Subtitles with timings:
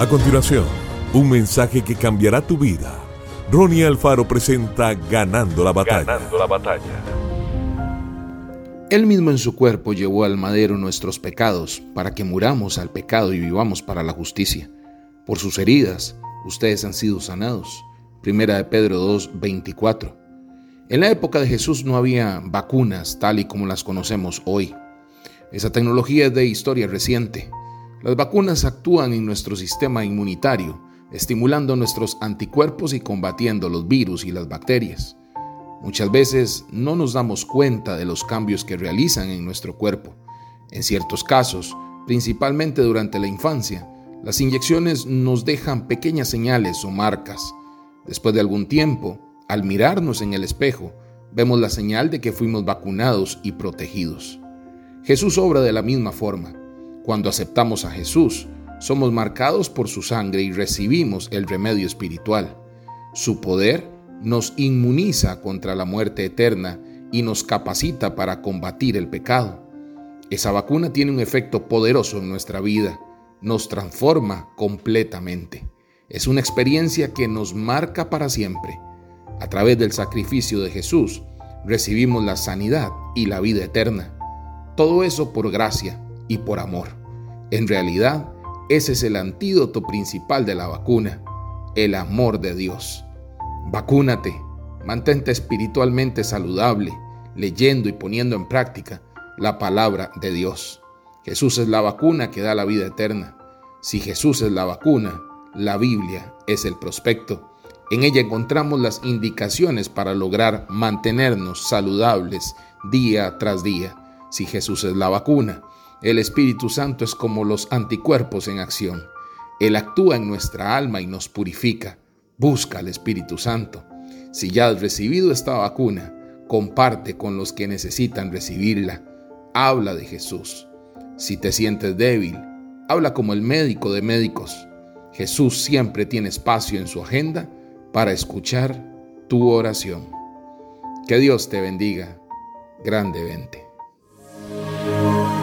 [0.00, 0.64] A continuación,
[1.12, 2.98] un mensaje que cambiará tu vida.
[3.52, 6.04] Ronnie Alfaro presenta Ganando la batalla.
[6.04, 7.04] Ganando la batalla.
[8.88, 13.34] Él mismo en su cuerpo llevó al madero nuestros pecados, para que muramos al pecado
[13.34, 14.70] y vivamos para la justicia.
[15.26, 17.84] Por sus heridas, ustedes han sido sanados.
[18.22, 20.16] Primera de Pedro 2, 24.
[20.88, 24.74] En la época de Jesús no había vacunas tal y como las conocemos hoy.
[25.52, 27.50] Esa tecnología es de historia reciente.
[28.02, 30.80] Las vacunas actúan en nuestro sistema inmunitario,
[31.12, 35.16] estimulando nuestros anticuerpos y combatiendo los virus y las bacterias.
[35.82, 40.14] Muchas veces no nos damos cuenta de los cambios que realizan en nuestro cuerpo.
[40.70, 43.86] En ciertos casos, principalmente durante la infancia,
[44.22, 47.54] las inyecciones nos dejan pequeñas señales o marcas.
[48.06, 50.92] Después de algún tiempo, al mirarnos en el espejo,
[51.32, 54.40] vemos la señal de que fuimos vacunados y protegidos.
[55.02, 56.59] Jesús obra de la misma forma.
[57.04, 58.46] Cuando aceptamos a Jesús,
[58.78, 62.56] somos marcados por su sangre y recibimos el remedio espiritual.
[63.14, 63.90] Su poder
[64.22, 66.78] nos inmuniza contra la muerte eterna
[67.10, 69.66] y nos capacita para combatir el pecado.
[70.30, 73.00] Esa vacuna tiene un efecto poderoso en nuestra vida,
[73.40, 75.68] nos transforma completamente.
[76.08, 78.78] Es una experiencia que nos marca para siempre.
[79.40, 81.22] A través del sacrificio de Jesús
[81.64, 84.16] recibimos la sanidad y la vida eterna.
[84.76, 86.00] Todo eso por gracia
[86.30, 86.88] y por amor.
[87.50, 88.32] En realidad,
[88.68, 91.20] ese es el antídoto principal de la vacuna,
[91.74, 93.04] el amor de Dios.
[93.66, 94.40] Vacúnate,
[94.86, 96.92] mantente espiritualmente saludable,
[97.34, 99.02] leyendo y poniendo en práctica
[99.38, 100.80] la palabra de Dios.
[101.24, 103.36] Jesús es la vacuna que da la vida eterna.
[103.82, 105.20] Si Jesús es la vacuna,
[105.52, 107.50] la Biblia es el prospecto.
[107.90, 112.54] En ella encontramos las indicaciones para lograr mantenernos saludables
[112.92, 113.96] día tras día.
[114.30, 115.62] Si Jesús es la vacuna,
[116.02, 119.04] el Espíritu Santo es como los anticuerpos en acción.
[119.60, 121.98] Él actúa en nuestra alma y nos purifica.
[122.38, 123.84] Busca al Espíritu Santo.
[124.32, 126.14] Si ya has recibido esta vacuna,
[126.48, 129.04] comparte con los que necesitan recibirla.
[129.52, 130.66] Habla de Jesús.
[131.18, 132.38] Si te sientes débil,
[132.88, 134.56] habla como el médico de médicos.
[135.12, 137.46] Jesús siempre tiene espacio en su agenda
[137.92, 138.82] para escuchar
[139.28, 140.08] tu oración.
[141.06, 142.18] Que Dios te bendiga
[142.84, 143.66] grandemente.